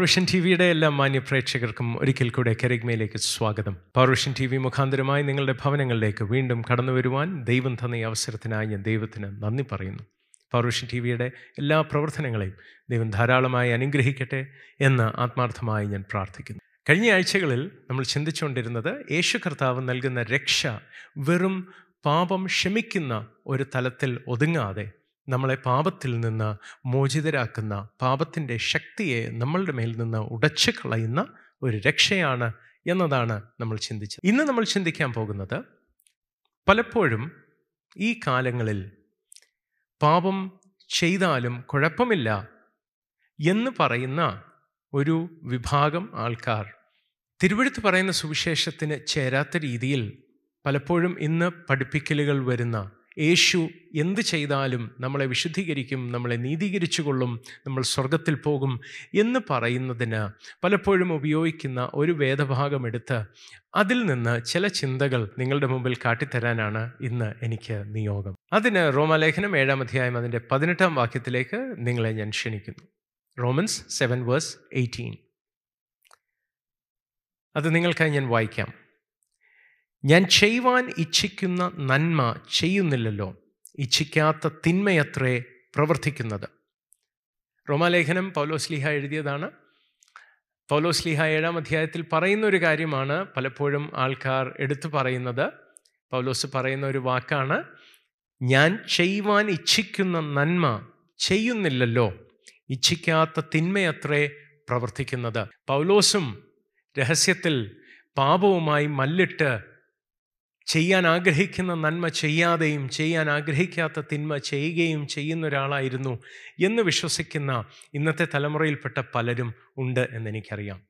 [0.00, 3.76] Powervision T വിയുടെ എല്ലാ മാന്യ പ്രേക്ഷകർക്കും ഒരിക്കൽ കൂടെ കരിഗ്മയിലേക്ക് സ്വാഗതം.
[3.96, 9.24] പൗർവിഷൻ ടി വി മുഖാന്തരമായി നിങ്ങളുടെ ഭവനങ്ങളിലേക്ക് വീണ്ടും കടന്നു വരുവാൻ ദൈവം തന്ന ഈ അവസരത്തിനായി ഞാൻ ദൈവത്തിന്
[9.24, 10.02] നന്ദി പറയുന്നു.
[10.52, 12.54] പൗർവിഷൻ ടി വിയുടെ എല്ലാ പ്രവർത്തനങ്ങളെയും
[12.90, 14.46] ദൈവം ധാരാളമായി അനുഗ്രഹിക്കട്ടെ
[14.80, 16.60] എന്ന് ആത്മാർത്ഥമായി ഞാൻ പ്രാർത്ഥിക്കുന്നു.
[16.90, 20.66] കഴിഞ്ഞ ആഴ്ചകളിൽ നമ്മൾ ചിന്തിച്ചുകൊണ്ടിരുന്നത് യേശു കർത്താവ് നൽകുന്ന രക്ഷ
[21.18, 21.68] വെറും
[22.04, 24.90] പാപം ക്ഷമിക്കുന്ന ഒരു തലത്തിൽ ഒതുങ്ങാതെ
[25.30, 26.48] നമ്മളെ പാപത്തിൽ നിന്ന്
[26.86, 31.20] മോചിതരാക്കുന്ന പാപത്തിന്റെ ശക്തിയെ നമ്മളുടെ മേൽ നിന്ന് ഉടച്ചു കളയുന്ന
[31.62, 32.48] ഒരു രക്ഷയാണ്
[32.86, 34.20] എന്നതാണ് നമ്മൾ ചിന്തിച്ചത്.
[34.24, 35.58] ഇന്ന് നമ്മൾ ചിന്തിക്കാൻ പോകുന്നത്
[36.66, 37.22] പലപ്പോഴും
[37.96, 38.80] ഈ കാലങ്ങളിൽ
[40.00, 40.36] പാപം
[40.90, 42.28] ചെയ്താലും കുഴപ്പമില്ല
[43.38, 44.22] എന്ന് പറയുന്ന
[44.92, 46.64] ഒരു വിഭാഗം ആൾക്കാർ
[47.40, 50.02] തിരുവഴുത്ത് പറയുന്ന സുവിശേഷത്തിന് ചേരാത്ത രീതിയിൽ
[50.64, 52.78] പലപ്പോഴും ഇന്ന് പഠിപ്പിക്കലുകൾ വരുന്ന
[53.18, 58.80] യേശു എന്ത് ചെയ്താലും നമ്മളെ വിശുദ്ധീകരിക്കും നമ്മളെ നീതീകരിച്ചു കൊള്ളും നമ്മൾ സ്വർഗത്തിൽ പോകും
[59.14, 60.28] എന്ന് പറയുന്നതിന്
[60.64, 63.24] പലപ്പോഴും ഉപയോഗിക്കുന്ന ഒരു വേദഭാഗം എടുത്ത്
[63.74, 68.34] അതിൽ നിന്ന് ചില ചിന്തകൾ നിങ്ങളുടെ മുമ്പിൽ കാട്ടിത്തരാനാണ് ഇന്ന് എനിക്ക് നിയോഗം.
[68.52, 72.88] അതിന് റോമാലേഖനം ഏഴാം അധ്യായം അതിന്റെ പതിനെട്ടാം വാക്യത്തിലേക്ക് നിങ്ങളെ ഞാൻ ക്ഷണിക്കുന്നു.
[73.42, 75.16] Romans seven verse eighteen.
[77.56, 78.89] അത് നിങ്ങൾക്കായി ഞാൻ വായിക്കാം.
[80.04, 83.36] ഞാൻ ചെയ്യുവാൻ ഇച്ഛിക്കുന്ന നന്മ ചെയ്യുന്നില്ലല്ലോ.
[83.78, 86.48] ഇച്ഛിക്കാത്ത തിന്മയത്രേ പ്രവർത്തിക്കുന്നത്.
[87.70, 89.50] റോമാലേഖനം പൗലോസ്ലിഹ എഴുതിയതാണ്.
[90.68, 95.52] പൗലോസ്ലിഹ ഏഴാം അധ്യായത്തിൽ പറയുന്ന ഒരു കാര്യമാണ് പലപ്പോഴും ആൾക്കാർ എടുത്തു പറയുന്നത്.
[96.10, 97.64] പൗലോസ് പറയുന്ന ഒരു വാക്കാണ്
[98.42, 102.28] ഞാൻ ചെയ്യുവാൻ ഇച്ഛിക്കുന്ന നന്മ ചെയ്യുന്നില്ലല്ലോ.
[102.70, 104.26] ഇച്ഛിക്കാത്ത തിന്മയത്രേ
[104.68, 105.48] പ്രവർത്തിക്കുന്നത്.
[105.68, 106.52] പൗലോസും
[106.98, 107.80] രഹസ്യത്തിൽ
[108.18, 109.69] പാപവുമായി മല്ലിട്ട്
[110.70, 116.18] ചെയ്യാൻ ആഗ്രഹിക്കുന്ന നന്മ ചെയ്യാതെയും ചെയ്യാൻ ആഗ്രഹിക്കാത്ത തിന്മ ചെയ്യുകയും ചെയ്യുന്ന ഒരാളായിരുന്നു
[116.64, 117.64] എന്ന് വിശ്വസിക്കുന്ന
[117.94, 120.82] ഇന്നത്തെ തലമുറയിൽപ്പെട്ട പലരും ഉണ്ട് എന്നെനിക്കറിയാം.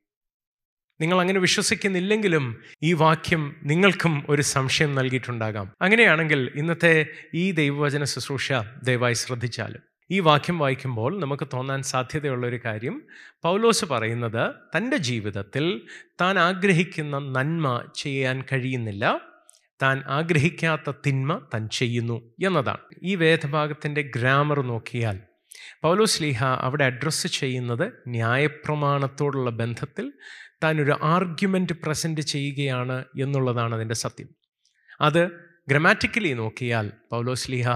[1.01, 5.73] നിങ്ങൾ അങ്ങനെ വിശ്വസിക്കുന്നില്ലെങ്കിലും ഈ വാക്യം നിങ്ങൾക്കും ഒരു സംശയം നൽകിയിട്ടുണ്ടാകാം.
[5.81, 8.51] അങ്ങനെയാണെങ്കിൽ ഇന്നത്തെ ഈ ദൈവവചന ശുശ്രൂഷ
[8.83, 9.81] ദയവായി ശ്രദ്ധിച്ചാലും.
[10.11, 13.07] ഈ വാക്യം വായിക്കുമ്പോൾ നമുക്ക് തോന്നാൻ സാധ്യതയുള്ള ഒരു കാര്യം
[13.43, 15.81] പൗലോസ് പറയുന്നത് തന്റെ ജീവിതത്തിൽ
[16.21, 19.30] താൻ ആഗ്രഹിക്കുന്ന നന്മ ചെയ്യാൻ കഴിയുന്നില്ല
[19.81, 22.77] താൻ ആഗ്രഹിക്കാത്ത തിന്മ താൻ ചെയ്യുന്നു എന്നതാണ്.
[23.03, 25.19] ഈ വേദഭാഗത്തിന്റെ ഗ്രാമർ നോക്കിയാൽ
[25.83, 30.13] പൗലോസ് ലീഹ അവിടെ അഡ്രസ്സ് ചെയ്യുന്നത് ന്യായപ്രമാണത്തോടുള്ള ബന്ധത്തിൽ
[30.63, 34.29] താൻ ഒരു ആർഗ്യുമെന്റ് പ്രസന്റ് ചെയ്യുകയാണ് എന്നുള്ളതാണ് അതിന്റെ സത്യം.
[35.01, 35.27] അത്
[35.67, 37.69] ഗ്രമാറ്റിക്കലി നോക്കിയാൽ പൗലോസ് ലീഹ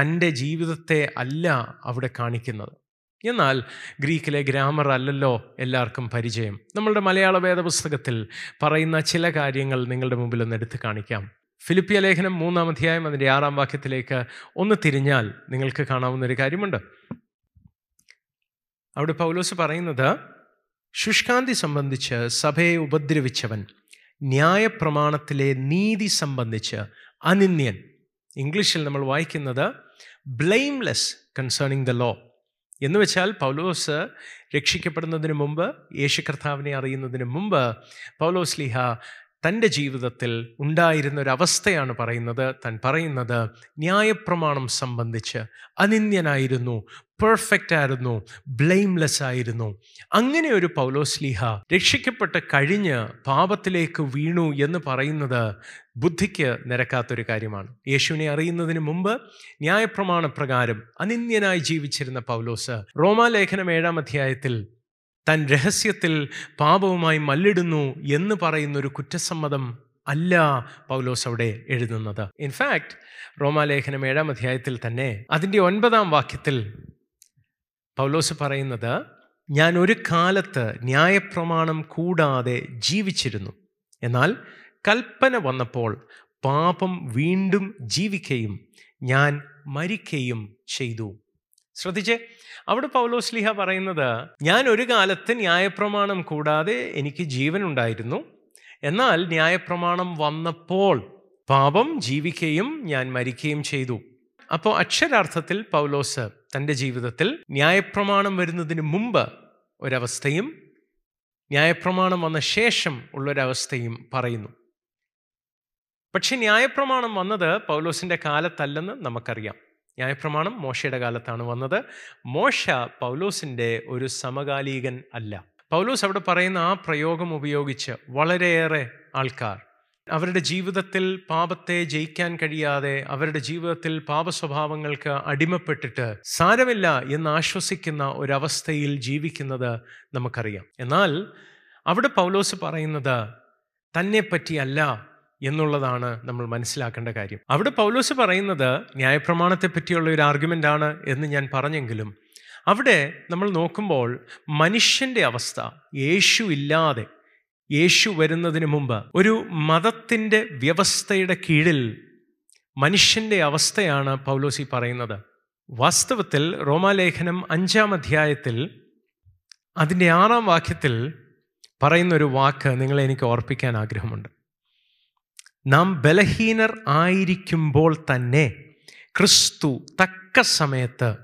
[0.00, 2.81] തന്റെ ജീവിതത്തെ അല്ല അവിടെ കാണിക്കുന്നത്.
[3.24, 3.62] എന്നാൽ
[4.00, 6.60] ഗ്രീക്കിലെ ഗ്രാമർ അല്ലല്ലോ എല്ലാവർക്കും പരിചയം.
[6.76, 8.26] നമ്മളുടെ മലയാള വേദപുസ്തകത്തിൽ
[8.62, 11.30] പറയുന്ന ചില കാര്യങ്ങൾ നിങ്ങളുടെ മുമ്പിൽ ഒന്ന് എടുത്ത് കാണിക്കാം.
[11.66, 14.24] ഫിലിപ്പിയ ലേഖനം മൂന്നാം അധ്യായം അതിന്റെ ആറാം വാക്യത്തിലേക്ക്
[14.56, 16.76] ഒന്ന് തിരിഞ്ഞാൽ നിങ്ങൾക്ക് കാണാവുന്ന ഒരു കാര്യമുണ്ട്.
[18.96, 20.18] അവിടെ പൗലോസ് പറയുന്നത്
[20.94, 23.66] ശുഷ്കാന്തി സംബന്ധിച്ച് സഭയെ ഉപദ്രവിച്ചവൻ
[24.22, 26.76] ന്യായപ്രമാണത്തിലെ നീതി സംബന്ധിച്ച്
[27.24, 27.78] അനിന്യൻ.
[28.36, 29.74] ഇംഗ്ലീഷിൽ നമ്മൾ വായിക്കുന്നത്
[30.26, 32.31] ബ്ലെയിംലെസ് കൺസേണിങ് ദ ലോ
[32.82, 33.96] എന്ന് വെച്ചാൽ പൗലോസ്
[34.56, 37.62] രക്ഷിക്കപ്പെടുന്നതിന് മുമ്പ് യേശു കർത്താവിനെ അറിയുന്നതിന് മുമ്പ്
[38.18, 38.76] പൗലോസ് ലിഹ
[39.48, 42.54] തന്റെ ജീവിതത്തിൽ ഉണ്ടായിരുന്ന ഒരു അവസ്ഥയാണ് പറയുന്നത്.
[42.66, 45.38] തൻ പറയുന്നത് ന്യായപ്രമാണം സംബന്ധിച്ച്
[45.78, 46.84] അനിന്യനായിരുന്നു
[47.22, 49.80] പെർഫെക്റ്റ് ആയിരുന്നു ബ്ലെയിംലെസ് ആയിരുന്നു.
[50.12, 51.44] അങ്ങനെ ഒരു പൗലോസ്ലിഹ
[51.74, 55.54] രക്ഷിക്കപ്പെട്ട് കഴിഞ്ഞ് പാപത്തിലേക്ക് വീണു എന്ന് പറയുന്നത്
[55.96, 57.76] ബുദ്ധിക്ക് നിരക്കാത്തൊരു കാര്യമാണ്.
[57.88, 59.22] യേശുവിനെ അറിയുന്നതിന് മുമ്പ്
[59.62, 64.66] ന്യായപ്രമാണ പ്രകാരം അനിന്യനായി ജീവിച്ചിരുന്ന പൗലോസ് റോമാലേഖനം ഏഴാം അധ്യായത്തിൽ
[65.28, 66.28] താൻ രഹസ്യത്തിൽ
[66.60, 70.34] പാപവുമായി മല്ലിടുന്നു എന്ന് പറയുന്ന ഒരു കുറ്റസമ്മതം അല്ല
[70.88, 72.28] പൗലോസ് അവിടെ എഴുതുന്നത്.
[72.40, 72.96] ഇൻഫാക്ട്
[73.40, 76.84] റോമാലേഖനം ഏഴാം അധ്യായത്തിൽ തന്നെ അതിന്റെ ഒൻപതാം വാക്യത്തിൽ
[77.96, 79.06] പൗലോസ് പറയുന്നത്
[79.50, 83.50] ഞാൻ ഒരു കാലത്ത് ന്യായപ്രമാണം കൂടാതെ ജീവിച്ചിരുന്നു.
[84.02, 84.36] എന്നാൽ
[84.88, 86.08] കൽപ്പന വന്നപ്പോൾ
[86.44, 88.68] പാപം വീണ്ടും ജീവിക്കുകയും
[89.02, 91.21] ഞാൻ മരിക്കുകയും ചെയ്തു.
[91.74, 92.18] ശ്രദ്ധിച്ചേ.
[92.68, 98.24] അവിടെ പൗലോസ്ലിഹ പറയുന്നത് ഞാൻ ഒരു കാലത്ത് ന്യായപ്രമാണം കൂടാതെ എനിക്ക് ജീവൻ ഉണ്ടായിരുന്നു
[98.82, 104.00] എന്നാൽ ന്യായപ്രമാണം വന്നപ്പോൾ പാപം ജീവിക്കുകയും ഞാൻ മരിക്കുകയും ചെയ്തു.
[104.52, 106.20] അപ്പോൾ അക്ഷരാർത്ഥത്തിൽ പൗലോസ്
[106.56, 109.32] തന്റെ ജീവിതത്തിൽ ന്യായപ്രമാണം വരുന്നതിന് മുമ്പ്
[109.80, 110.62] ഒരവസ്ഥയും
[111.50, 114.48] ന്യായപ്രമാണം വന്ന ശേഷം ഉള്ളൊരവസ്ഥയും പറയുന്നു.
[116.14, 119.54] പക്ഷേ ന്യായപ്രമാണം വന്നത് പൗലോസിന്റെ കാലത്തല്ലെന്ന് നമുക്കറിയാം.
[119.98, 121.84] ന്യായപ്രമാണം മോശയുടെ കാലത്താണ് വന്നത്.
[122.26, 125.44] മോശ പൗലോസിന്റെ ഒരു സമകാലീകൻ അല്ല.
[125.70, 129.60] പൗലോസ് അവിടെ പറയുന്ന ആ പ്രയോഗം ഉപയോഗിച്ച് വളരെയേറെ ആൾക്കാർ
[130.10, 139.80] അവരുടെ ജീവിതത്തിൽ പാപത്തെ ജയിക്കാൻ കഴിയാതെ അവരുടെ ജീവിതത്തിൽ പാപ സ്വഭാവങ്ങൾക്ക് അടിമപ്പെട്ടിട്ട് സാരമില്ല എന്ന് ആശ്വസിക്കുന്ന ഒരവസ്ഥയിൽ ജീവിക്കുന്നത്
[140.14, 140.64] നമുക്കറിയാം.
[140.80, 141.26] എന്നാൽ
[141.86, 143.34] അവിടെ പൗലോസ് പറയുന്നത്
[144.00, 145.08] തന്നെ പറ്റിയല്ല
[145.42, 147.38] എന്നുള്ളതാണ് നമ്മൾ മനസ്സിലാക്കേണ്ട കാര്യം.
[147.50, 152.14] അവിടെ പൗലോസ് പറയുന്നത് ന്യായപ്രമാണത്തെ പറ്റിയുള്ള ഒരു ആർഗ്യുമെന്റ് ആണ് എന്ന് ഞാൻ പറഞ്ഞെങ്കിലും
[152.66, 155.60] അവിടെ നമ്മൾ നോക്കുമ്പോൾ മനുഷ്യന്റെ അവസ്ഥ
[155.96, 157.06] യേശു ഇല്ലാതെ
[157.72, 162.08] യേശു വരുന്നതിന് മുമ്പ് ഒരു മതത്തിന്റെ വ്യവസ്ഥയുടെ കീഴിൽ
[162.76, 165.20] മനുഷ്യന്റെ അവസ്ഥയാണ് പൗലോസി പറയുന്നത്.
[165.70, 168.80] വാസ്തവത്തിൽ റോമാലേഖനം അഞ്ചാം അധ്യായത്തിൽ
[169.76, 171.12] അതിന്റെ ആറാം വാക്യത്തിൽ
[171.82, 174.28] പറയുന്നൊരു വാക്ക് നിങ്ങളെ എനിക്ക് ഓർപ്പിക്കാൻ ആഗ്രഹമുണ്ട്.
[175.66, 178.54] നാം ബലഹീനർ ആയിരിക്കുമ്പോൾ തന്നെ
[179.18, 181.16] ക്രിസ്തു തക്ക സമയത്ത്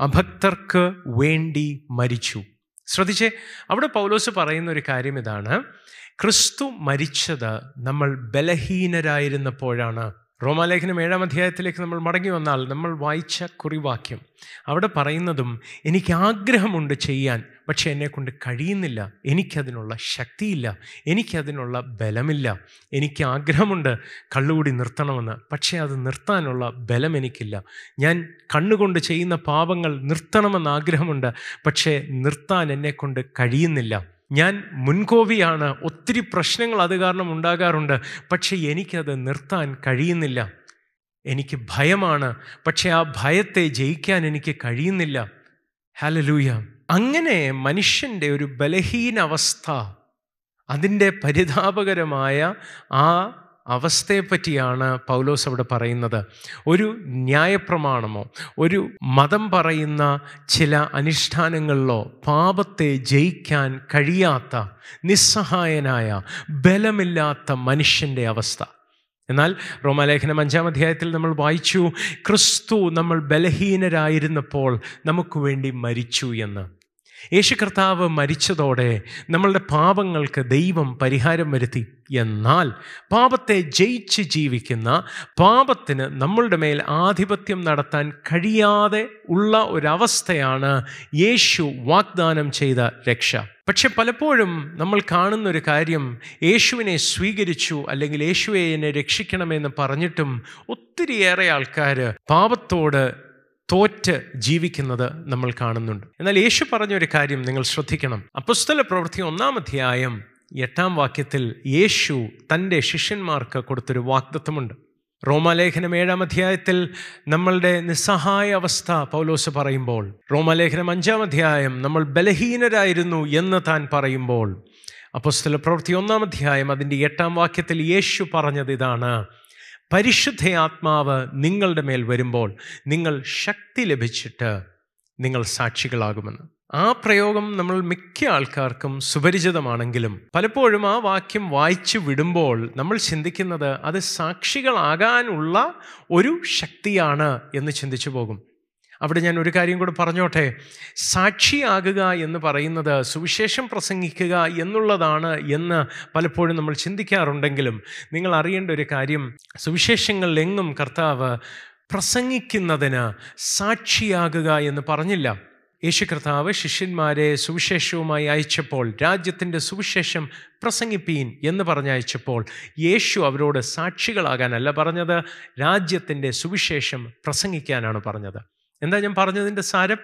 [0.00, 2.42] അഭക്തർക്ക് വേണ്ടി മരിച്ചു.
[2.86, 3.30] ശ്രദ്ധിച്ചേ
[3.70, 5.64] അവിടെ പൗലോസ് പറയുന്ന ഒരു കാര്യം ഇതാണ്.
[6.22, 10.12] ക്രിസ്തു മരിച്ചത് നമ്മൾ ബലഹീനരായിരുന്നപ്പോഴാണ്.
[10.44, 14.20] റോമാലേഖനം ഏഴാം അധ്യായത്തിലേക്ക് നമ്മൾ മടങ്ങി വന്നാൽ നമ്മൾ വായിച്ച കുറിവാക്യം.
[14.66, 17.42] അവിടെ പറയുന്നതും എനിക്ക് ആഗ്രഹമുണ്ട് ചെയ്യാൻ.
[17.68, 19.12] പക്ഷെ എന്നെക്കൊണ്ട് കഴിയുന്നില്ല.
[19.26, 20.76] എനിക്കതിനുള്ള ശക്തിയില്ല.
[21.06, 22.58] എനിക്കതിനുള്ള ബലമില്ല.
[22.92, 23.98] എനിക്ക് ആഗ്രഹമുണ്ട്
[24.36, 25.32] കള്ളുകൂടി നിർത്തണമെന്ന്.
[25.52, 27.62] പക്ഷേ അത് നിർത്താനുള്ള ബലം എനിക്കില്ല.
[27.98, 31.32] ഞാൻ കണ്ണുകൊണ്ട് ചെയ്യുന്ന പാപങ്ങൾ നിർത്തണമെന്ന് ആഗ്രഹമുണ്ട്.
[31.66, 34.06] പക്ഷേ നിർത്താൻ എന്നെക്കൊണ്ട് കഴിയുന്നില്ല.
[34.32, 35.74] ഞാൻ മുൻകോപിയാണ്.
[35.82, 38.00] ഒത്തിരി പ്രശ്നങ്ങൾ അത് കാരണം ഉണ്ടാകാറുണ്ട്.
[38.32, 40.52] പക്ഷേ എനിക്കത് നിർത്താൻ കഴിയുന്നില്ല.
[41.26, 42.34] എനിക്ക് ഭയമാണ്.
[42.66, 45.30] പക്ഷേ ആ ഭയത്തെ ജയിക്കാൻ എനിക്ക് കഴിയുന്നില്ല.
[45.98, 49.70] ഹലലൂയ അങ്ങനെ മനുഷ്യന്റെ ഒരു ബലഹീന അവസ്ഥ
[50.70, 52.54] അതിന്റെ പരിതാപകരമായ
[52.92, 56.24] ആ അവസ്ഥയെപ്പറ്റിയാണ് പൗലോസ് അവിടെ പറയുന്നത്.
[56.66, 64.68] ഒരു ന്യായപ്രമാണമോ ഒരു മതം പറയുന്ന ചില അനുഷ്ഠാനങ്ങളിലോ പാപത്തെ ജയിക്കാൻ കഴിയാത്ത
[65.04, 68.64] നിസ്സഹായനായ ബലമില്ലാത്ത മനുഷ്യന്റെ അവസ്ഥ.
[69.30, 71.90] എന്നാൽ റോമാലേഖനം അഞ്ചാം അധ്യായത്തിൽ നമ്മൾ വായിച്ചു
[72.28, 76.75] ക്രിസ്തു നമ്മൾ ബലഹീനരായിരുന്നപ്പോൾ നമുക്ക് വേണ്ടി മരിച്ചു എന്ന്.
[77.32, 79.00] യേശു കർത്താവ് മരിച്ചതോടെ
[79.30, 81.86] നമ്മളുടെ പാപങ്ങൾക്ക് ദൈവം പരിഹാരം വരുത്തി.
[82.16, 82.72] എന്നാൽ
[83.12, 85.04] പാപത്തെ ജയിച്ച് ജീവിക്കുന്ന
[85.40, 90.84] പാപത്തിന് നമ്മളുടെ മേൽ ആധിപത്യം നടത്താൻ കഴിയാതെ ഉള്ള ഒരവസ്ഥയാണ്
[91.14, 92.76] യേശു വാഗ്ദാനം ചെയ്ത
[93.08, 93.36] രക്ഷ.
[93.68, 103.25] പക്ഷെ പലപ്പോഴും നമ്മൾ കാണുന്നൊരു കാര്യം യേശുവിനെ സ്വീകരിച്ചു അല്ലെങ്കിൽ യേശുവെ എന്നെ രക്ഷിക്കണമെന്ന് പറഞ്ഞിട്ടും ഒത്തിരിയേറെ ആൾക്കാർ പാപത്തോട്
[103.72, 106.06] തോറ്റ് ജീവിക്കുന്നത് നമ്മൾ കാണുന്നുണ്ട്.
[106.20, 108.24] എന്നാൽ യേശു പറഞ്ഞൊരു കാര്യം നിങ്ങൾ ശ്രദ്ധിക്കണം.
[108.36, 110.22] അപ്പുസ്തല പ്രവൃത്തി ഒന്നാം അധ്യായം
[110.56, 114.74] എട്ടാം വാക്യത്തിൽ യേശു തന്റെ ശിഷ്യന്മാർക്ക് കൊടുത്തൊരു വാഗ്ദത്വമുണ്ട്
[115.26, 116.88] റോമാലേഖനം ഏഴാം അധ്യായത്തിൽ
[117.28, 124.64] നമ്മളുടെ നിസ്സഹായ അവസ്ഥ പൗലോസ് പറയുമ്പോൾ റോമാലേഖനം അഞ്ചാം അധ്യായം നമ്മൾ ബലഹീനരായിരുന്നു എന്ന് താൻ പറയുമ്പോൾ
[125.14, 129.26] അപ്പോസ്തല പ്രവൃത്തി ഒന്നാം അധ്യായം അതിന്റെ എട്ടാം വാക്യത്തിൽ യേശു പറഞ്ഞത് ഇതാണ്.
[129.92, 132.56] പരിശുദ്ധ ആത്മാവ് നിങ്ങളുടെ മേൽ വരുമ്പോൾ
[132.86, 134.62] നിങ്ങൾ ശക്തി ലഭിച്ചിട്ട്
[135.20, 136.42] നിങ്ങൾ സാക്ഷികളാകുമെന്ന്.
[136.74, 145.74] ആ പ്രയോഗം നമ്മൾ മിക്ക ആൾക്കാർക്കും സുപരിചിതമാണെങ്കിലും പലപ്പോഴും ആ വാക്യം വായിച്ചു വിടുമ്പോൾ നമ്മൾ ചിന്തിക്കുന്നത് അത് സാക്ഷികളാകാനുള്ള
[146.10, 148.42] ഒരു ശക്തിയാണ് എന്ന് ചിന്തിച്ചു പോകും.
[149.02, 150.54] അവിടെ ഞാൻ ഒരു കാര്യം കൂടെ പറഞ്ഞോട്ടെ?
[150.96, 157.82] സാക്ഷിയാകുക എന്ന് പറയുന്നത് സുവിശേഷം പ്രസംഗിക്കുക എന്നുള്ളതാണ് എന്ന് പലപ്പോഴും നമ്മൾ ചിന്തിക്കാറുണ്ടെങ്കിലും
[158.12, 161.38] നിങ്ങൾ അറിയേണ്ട ഒരു കാര്യം സുവിശേഷങ്ങളിലെങ്ങും കർത്താവ്
[161.92, 165.40] പ്രസംഗിക്കുന്നതിന് സാക്ഷിയാകുക എന്ന് പറഞ്ഞില്ല.
[165.84, 170.30] യേശു കർത്താവ് ശിഷ്യന്മാരെ സുവിശേഷവുമായി അയച്ചപ്പോൾ രാജ്യത്തിന്റെ സുവിശേഷം
[170.62, 172.44] പ്രസംഗിപ്പീൻ എന്ന് പറഞ്ഞയച്ചപ്പോൾ
[172.78, 175.22] യേശു അവരോട് സാക്ഷികളാകാനല്ല പറഞ്ഞത്
[175.60, 178.55] രാജ്യത്തിന്റെ സുവിശേഷം പ്രസംഗിക്കാനാണ് പറഞ്ഞത്.
[178.82, 179.96] എന്താ ഞാൻ പറഞ്ഞതിന്റെ സാരം?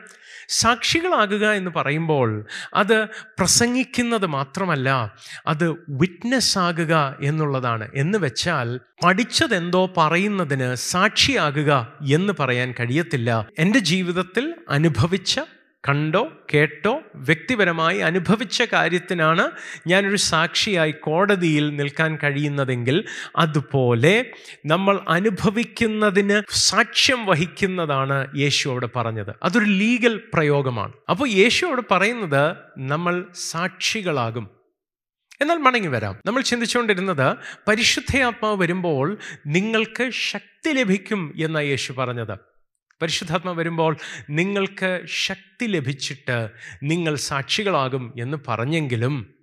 [0.49, 3.05] സാക്ഷികളാകുക എന്ന് പറയുമ്പോൾ അത്
[3.39, 5.15] പ്രസംഗിക്കുന്നത് മാത്രമല്ല
[5.47, 7.89] അത് വിറ്റ്നസ് ആകുക എന്നുള്ളതാണ്.
[7.95, 13.49] എന്ന് വെച്ചാൽ പഠിച്ചതെന്തോ പറയുന്നതിന് സാക്ഷിയാകുക എന്ന് പറയാൻ കഴിയത്തില്ല.
[13.59, 15.41] എന്റെ ജീവിതത്തിൽ അനുഭവിച്ച
[15.89, 19.51] കണ്ടോ കേട്ടോ വ്യക്തിപരമായി അനുഭവിച്ച കാര്യത്തിനാണ്
[19.87, 23.05] ഞാനൊരു സാക്ഷിയായി കോടതിയിൽ നിൽക്കാൻ കഴിയുന്നതെങ്കിൽ
[23.37, 24.31] അതുപോലെ
[24.67, 29.31] നമ്മൾ അനുഭവിക്കുന്നതിന് സാക്ഷ്യം വഹിക്കുന്നതാണ് യേശു അവിടെ പറഞ്ഞത്.
[29.43, 30.93] അതൊരു ലീഗൽ പ്രയോഗമാണ്.
[31.11, 34.51] അപ്പോൾ യേശു അവിടെ പറയുന്നത് നമ്മൾ സാക്ഷികളാകും.
[35.41, 36.19] എന്നാൽ മടങ്ങി വരാം.
[36.27, 37.37] നമ്മൾ ചിന്തിച്ചുകൊണ്ടിരുന്നത്
[37.69, 42.52] പരിശുദ്ധയാത്മാവ് വരുമ്പോൾ നിങ്ങൾക്ക് ശക്തി ലഭിക്കും എന്ന യേശു പറഞ്ഞത്.
[43.03, 43.97] പരിശുദ്ധാത്മ വരുമ്പോൾ
[44.31, 46.49] നിങ്ങൾക്ക് ശക്തി ലഭിച്ചിട്ട്
[46.83, 49.35] നിങ്ങൾ സാക്ഷികളാകും എന്ന് പറഞ്ഞെങ്കിലും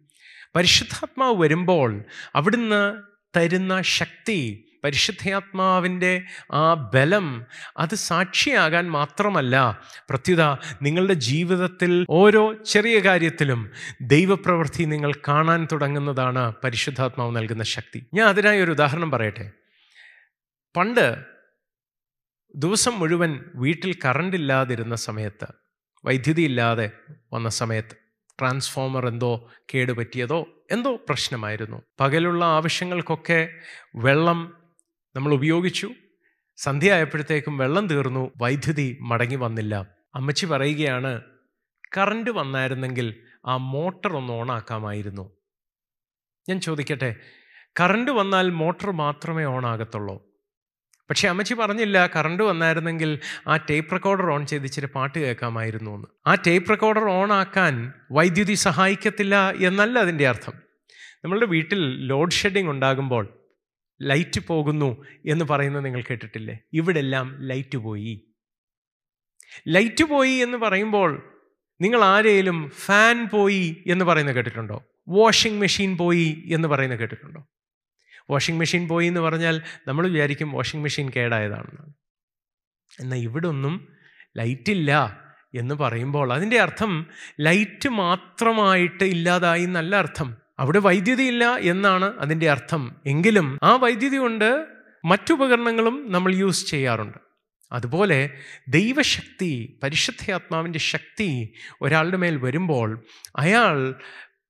[0.55, 2.03] പരിശുദ്ധാത്മാവ് വരുമ്പോൾ
[2.35, 2.95] അവിടുന്ന്
[3.37, 7.45] തരുന്ന ശക്തി പരിശുദ്ധാത്മാവിന്റെ ആ ബലം
[7.77, 9.81] അത് സാക്ഷിയാകാൻ മാത്രമല്ല.
[10.09, 10.43] പ്രത്യുത
[10.81, 18.05] നിങ്ങളുടെ ജീവിതത്തിൽ ഓരോ ചെറിയ കാര്യത്തിലും ദൈവപ്രവൃത്തി നിങ്ങൾ കാണാൻ തുടങ്ങുന്നതാണ് പരിശുദ്ധാത്മാവ് നൽകുന്ന ശക്തി.
[18.13, 19.51] ഞാൻ അതിനായി ഒരു ഉദാഹരണം പറയട്ടെ.
[20.77, 21.38] പണ്ട്
[22.55, 25.47] ദിവസം മുഴുവൻ വീട്ടിൽ കറണ്ട് ഇല്ലാതിരുന്ന സമയത്ത്
[26.05, 26.91] വൈദ്യുതി ഇല്ലാതെ
[27.33, 27.95] വന്ന സമയത്ത്
[28.39, 31.81] ട്രാൻസ്ഫോമർ എന്തോ കേടുപറ്റിയതോ എന്തോ പ്രശ്നമായിരുന്നു.
[31.99, 33.49] പകലുള്ള ആവശ്യങ്ങൾക്കൊക്കെ
[33.95, 34.59] വെള്ളം
[35.15, 35.91] നമ്മൾ ഉപയോഗിച്ചു.
[36.57, 39.87] സന്ധ്യ ആയപ്പോഴത്തേക്കും വെള്ളം തീർന്നു വൈദ്യുതി മടങ്ങി വന്നില്ല.
[40.15, 41.21] അമ്മച്ചി പറയുകയാണ്
[41.97, 45.37] കറണ്ട് വന്നായിരുന്നെങ്കിൽ ആ മോട്ടർ ഒന്ന് ഓണാക്കാമായിരുന്നു
[46.49, 47.15] ഞാൻ ചോദിക്കട്ടെ
[47.79, 50.28] കറണ്ട് വന്നാൽ മോട്ടർ മാത്രമേ ഓണാകത്തുള്ളൂ
[51.09, 56.07] പക്ഷെ അമ്മച്ചി പറഞ്ഞില്ല കറണ്ട് വന്നായിരുന്നെങ്കിൽ ആ ടേപ്പ് റെക്കോർഡർ ഓൺ ചെയ്ത് ഇച്ചിരി പാട്ട് കേൾക്കാമായിരുന്നു എന്ന്.
[56.27, 60.53] ആ ടേപ്പ് റെക്കോർഡർ ഓൺ ആക്കാൻ വൈദ്യുതി സഹായിക്കത്തില്ല എന്നല്ല അതിന്റെ അർത്ഥം.
[61.23, 63.39] നമ്മളുടെ വീട്ടിൽ ലോഡ് ഷെഡിങ് ഉണ്ടാകുമ്പോൾ
[64.01, 66.59] ലൈറ്റ് പോകുന്നു എന്ന് പറയുന്നത് നിങ്ങൾ കേട്ടിട്ടില്ലേ?
[66.73, 68.35] ഇവിടെല്ലാം ലൈറ്റ് പോയി.
[69.67, 71.39] ലൈറ്റ് പോയി എന്ന് പറയുമ്പോൾ
[71.81, 74.83] നിങ്ങൾ ആരെയും ഫാൻ പോയി എന്ന് പറയുന്നത് കേട്ടിട്ടുണ്ടോ?
[75.09, 77.47] വാഷിംഗ് മെഷീൻ പോയി എന്ന് പറയുന്നത് കേട്ടിട്ടുണ്ടോ?
[78.29, 81.93] വാഷിംഗ് മെഷീൻ പോയി എന്ന് പറഞ്ഞാൽ നമ്മൾ വിചാരിക്കും വാഷിംഗ് മെഷീൻ കേടായതാണെന്നാണ്
[82.99, 83.87] എന്നാൽ ഇവിടെ ഒന്നും
[84.37, 85.21] ലൈറ്റില്ല
[85.55, 87.07] എന്ന് പറയുമ്പോൾ അതിന്റെ അർത്ഥം
[87.39, 90.37] ലൈറ്റ് മാത്രമായിട്ട് ഇല്ലാതായി എന്നല്ല അർത്ഥം.
[90.59, 93.01] അവിടെ വൈദ്യുതി ഇല്ല എന്നാണ് അതിന്റെ അർത്ഥം.
[93.05, 94.65] എങ്കിലും ആ വൈദ്യുതി കൊണ്ട്
[95.05, 97.17] മറ്റുപകരണങ്ങളും നമ്മൾ യൂസ് ചെയ്യാറുണ്ട്.
[97.71, 98.29] അതുപോലെ
[98.67, 103.03] ദൈവശക്തി പരിശുദ്ധയാത്മാവിന്റെ ശക്തി ഒരാളുടെ മേൽ വരുമ്പോൾ
[103.35, 103.95] അയാൾ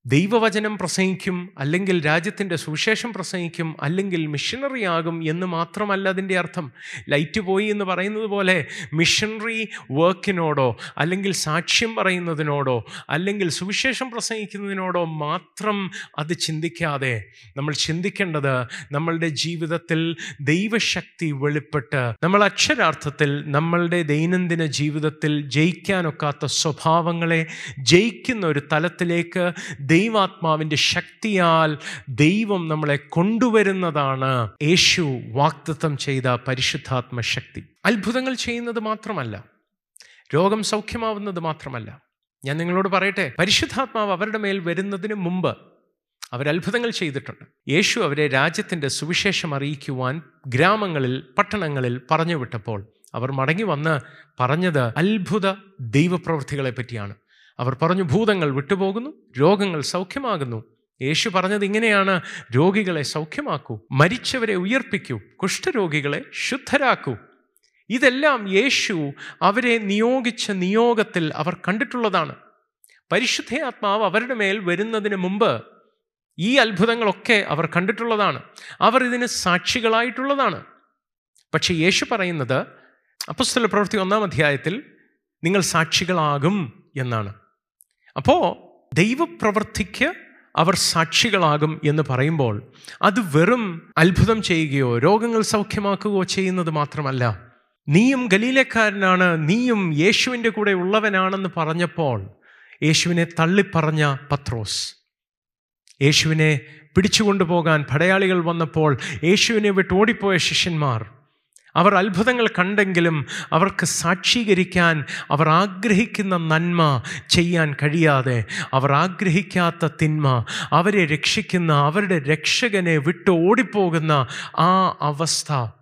[0.10, 6.66] ദൈവവചനം പ്രസംഗിക്കും അല്ലെങ്കിൽ രാജ്യത്തിന്റെ സുവിശേഷം പ്രസംഗിക്കും അല്ലെങ്കിൽ മിഷണറി ആകും എന്ന് മാത്രമല്ല അതിന്റെ അർത്ഥം.
[7.10, 8.56] ലൈറ്റ് പോയി എന്ന് പറയുന്നത് പോലെ
[8.94, 9.58] മിഷണറി
[9.92, 12.78] വർക്കിനോടോ അല്ലെങ്കിൽ സാക്ഷ്യം പറയുന്നതിനോടോ
[13.10, 15.78] അല്ലെങ്കിൽ സുവിശേഷം പ്രസംഗിക്കുന്നതിനോടോ മാത്രം
[16.20, 17.14] അത് ചിന്തിക്കാതെ
[17.58, 18.54] നമ്മൾ ചിന്തിക്കേണ്ടത്
[18.92, 20.02] നമ്മളുടെ ജീവിതത്തിൽ
[20.44, 27.42] ദൈവശക്തി വെളിപ്പെട്ട് നമ്മൾ അക്ഷരാർത്ഥത്തിൽ നമ്മളുടെ ദൈനംദിന ജീവിതത്തിൽ ജയിക്കാനൊക്കാത്ത സ്വഭാവങ്ങളെ
[27.90, 29.46] ജയിക്കുന്ന ഒരു തലത്തിലേക്ക്
[30.00, 31.78] ദൈവാത്മാവിന്റെ ശക്തിയാൽ
[32.10, 39.36] ദൈവം നമ്മളെ കൊണ്ടുവരുന്നതാണ് യേശു വാക്തത്വം ചെയ്ത പരിശുദ്ധാത്മ ശക്തി അത്ഭുതങ്ങൾ ചെയ്യുന്നത് മാത്രമല്ല
[40.36, 41.90] രോഗം സൗഖ്യമാവുന്നത് മാത്രമല്ല.
[42.46, 45.58] ഞാൻ നിങ്ങളോട് പറയട്ടെ പരിശുദ്ധാത്മാവ് അവരുടെ മേൽ വരുന്നതിന് മുമ്പ്
[46.34, 47.46] അവരത്ഭുതങ്ങൾ ചെയ്തിട്ടുണ്ട്.
[47.72, 52.80] യേശു അവരെ രാജ്യത്തിന്റെ സുവിശേഷം അറിയിക്കുവാൻ ഗ്രാമങ്ങളിൽ പട്ടണങ്ങളിൽ പറഞ്ഞു വിട്ടപ്പോൾ
[53.14, 53.94] അവർ മടങ്ങി വന്ന്
[54.40, 55.48] പറഞ്ഞത് അത്ഭുത
[55.80, 57.16] ദൈവപ്രവൃത്തികളെ പറ്റിയാണ്.
[57.60, 60.64] അവർ പറഞ്ഞു ഭൂതങ്ങൾ വിട്ടുപോകുന്നു രോഗങ്ങൾ സൗഖ്യമാകുന്നു.
[61.02, 62.22] യേശു പറഞ്ഞത് ഇങ്ങനെയാണ്
[62.56, 67.16] രോഗികളെ സൗഖ്യമാക്കൂ മരിച്ചവരെ ഉയർപ്പിക്കൂ കുഷ്ഠരോഗികളെ ശുദ്ധരാക്കൂ.
[67.90, 69.12] ഇതെല്ലാം യേശു
[69.42, 72.36] അവരെ നിയോഗിച്ച നിയോഗത്തിൽ അവർ കണ്ടിട്ടുള്ളതാണ്.
[73.12, 75.64] പരിശുദ്ധയാത്മാവ് അവരുടെ മേൽ വരുന്നതിന് മുമ്പ്
[76.40, 78.42] ഈ അത്ഭുതങ്ങളൊക്കെ അവർ കണ്ടിട്ടുള്ളതാണ്.
[78.82, 80.66] അവർ ഇതിന് സാക്ഷികളായിട്ടുള്ളതാണ്.
[81.54, 82.60] പക്ഷേ യേശു പറയുന്നത്
[83.30, 84.84] അപ്പസ്തല പ്രവൃത്തി ഒന്നാം അധ്യായത്തിൽ
[85.44, 87.34] നിങ്ങൾ സാക്ഷികളാകും എന്നാണ്.
[88.20, 88.56] അപ്പോൾ
[88.96, 90.14] ദൈവപ്രവൃത്തിക്ക്
[90.56, 92.72] അവർ സാക്ഷികളാകും എന്ന് പറയുമ്പോൾ
[93.02, 97.52] അത് വെറും അത്ഭുതം ചെയ്യുകയോ രോഗങ്ങൾ സൗഖ്യമാക്കുകയോ ചെയ്യുന്നത് മാത്രമല്ല.
[97.90, 102.30] നീയും ഗലീലക്കാരനാണ് നീയും യേശുവിന്റെ കൂടെ ഉള്ളവനാണെന്ന് പറഞ്ഞപ്പോൾ
[102.84, 104.96] യേശുവിനെ തള്ളിപ്പറഞ്ഞ പത്രോസ്.
[106.02, 106.60] യേശുവിനെ
[106.96, 111.19] പിടിച്ചുകൊണ്ടുപോകാൻ പടയാളികൾ വന്നപ്പോൾ യേശുവിനെ വിട്ട് ഓടിപ്പോയ ശിഷ്യന്മാർ
[111.76, 121.74] അവർ അത്ഭുതങ്ങൾ കണ്ടെങ്കിലും അവർക്ക് സാക്ഷീകരിക്കാൻ അവർ ആഗ്രഹിക്കുന്ന നന്മ ചെയ്യാൻ കഴിയാതെ അവർ ആഗ്രഹിക്കാത്ത തിന്മ അവരെ രക്ഷിക്കുന്ന
[121.74, 124.28] അവരുടെ രക്ഷകനെ വിട്ട് ഓടിപ്പോകുന്ന
[124.60, 125.79] ആ അവസ്ഥ.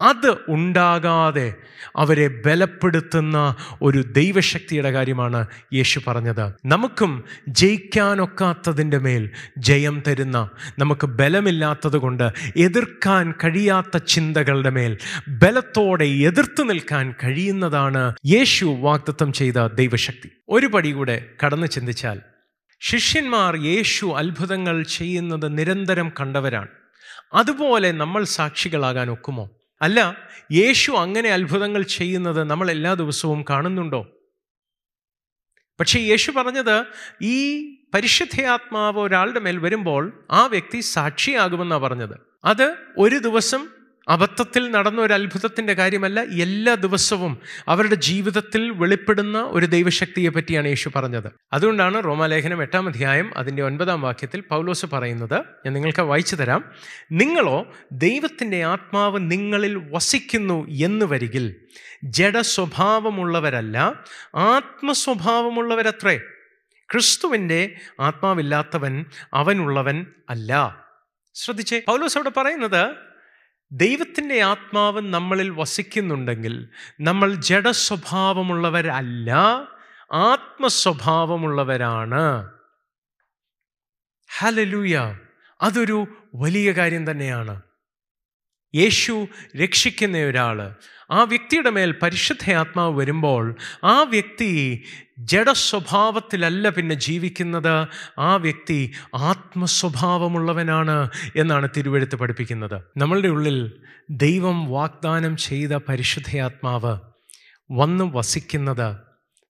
[0.00, 1.54] അത് ഉണ്ടാകാതെ
[1.96, 6.52] അവരെ ബലപ്പെടുത്തുന്ന ഒരു ദൈവശക്തിയുടെ കാര്യമാണ് യേശു പറഞ്ഞത്.
[6.66, 17.14] നമുക്കും ജയിക്കാനൊക്കാത്തതിന്റെ മേൽ ജയം തരുന്ന നമുക്ക് ബലമില്ലാത്തത് കൊണ്ട് എതിർക്കാൻ കഴിയാത്ത ചിന്തകളുടെ മേൽ ബലത്തോടെ എതിർത്ത് നിൽക്കാൻ
[17.24, 20.30] കഴിയുന്നതാണ് യേശു വാഗ്ദത്തം ചെയ്ത ദൈവശക്തി.
[20.48, 22.20] ഒരു പടി കൂടെ കടന്നു ചിന്തിച്ചാൽ
[22.80, 26.68] ശിഷ്യന്മാർ യേശു അത്ഭുതങ്ങൾ ചെയ്യുന്നത് നിരന്തരം കണ്ടവരാണ്.
[27.34, 29.59] അതുപോലെ നമ്മൾ സാക്ഷികളാകാൻ ഒക്കുമോ?
[29.82, 30.16] അല്ല
[30.52, 34.06] യേശു അങ്ങനെ അത്ഭുതങ്ങൾ ചെയ്യുന്നത് നമ്മൾ എല്ലാ ദിവസവും കാണുന്നുണ്ടോ?
[35.80, 36.84] പക്ഷേ യേശു പറഞ്ഞത്
[37.22, 42.20] ഈ പരിശുദ്ധയാത്മാവ് ഒരാളുടെ മേൽ വരുമ്പോൾ ആ വ്യക്തി സാക്ഷിയാകുമെന്നാണ് പറഞ്ഞത്.
[42.44, 43.68] അത് ഒരു ദിവസം
[44.10, 47.38] അബദ്ധത്തിൽ നടന്ന ഒരു അത്ഭുതത്തിന്റെ കാര്യമല്ല എല്ലാ ദിവസവും
[47.68, 51.32] അവരുടെ ജീവിതത്തിൽ വെളിപ്പെടുന്ന ഒരു ദൈവശക്തിയെ പറ്റിയാണ് യേശു പറഞ്ഞത്.
[51.52, 56.64] അതുകൊണ്ടാണ് റോമാലേഖനം എട്ടാം അധ്യായം അതിന്റെ ഒൻപതാം വാക്യത്തിൽ പൗലോസ് പറയുന്നത് ഞാൻ നിങ്ങൾക്ക് വായിച്ചു തരാം.
[57.12, 61.54] നിങ്ങളോ ദൈവത്തിന്റെ ആത്മാവ് നിങ്ങളിൽ വസിക്കുന്നു എന്ന് വരികിൽ
[62.04, 66.20] ജഡസ്വഭാവമുള്ളവരല്ല ആത്മസ്വഭാവമുള്ളവരത്രേ.
[66.92, 70.80] ക്രിസ്തുവിന്റെ ആത്മാവില്ലാത്തവൻ അവനുള്ളവൻ അല്ല.
[71.34, 73.09] ശ്രദ്ധിച്ചേ പൗലോസ് അവിടെ പറയുന്നത്
[73.72, 76.68] ദൈവത്തിന്റെ ആത്മാവ് നമ്മളിൽ വസിക്കുന്നുണ്ടെങ്കിൽ
[77.00, 79.30] നമ്മൾ ജഡസ്വഭാവമുള്ളവരല്ല
[80.12, 82.50] ആത്മസ്വഭാവമുള്ളവരാണ്.
[84.38, 85.16] ഹലലൂയ
[85.62, 87.62] അതൊരു വലിയ കാര്യം തന്നെയാണ്.
[88.74, 89.28] യേശു
[89.62, 90.74] രക്ഷിക്കുന്ന ഒരാൾ
[91.10, 94.82] ആ വ്യക്തിയുടെ മേൽ പരിശുദ്ധ ആത്മാവ് വരുമ്പോൾ ആ വ്യക്തി
[95.18, 97.88] ജഡസ്വഭാവത്തിലല്ല പിന്നെ ജീവിക്കുന്നത്.
[98.18, 102.82] ആ വ്യക്തി ആത്മസ്വഭാവമുള്ളവനാണ് എന്നാണ് തിരുവെഴുത്ത് പഠിപ്പിക്കുന്നത്.
[102.96, 106.98] നമ്മളുടെ ഉള്ളിൽ ദൈവം വാഗ്ദാനം ചെയ്ത പരിശുദ്ധയാത്മാവ്
[107.72, 108.96] വന്ന് വസിക്കുന്നത്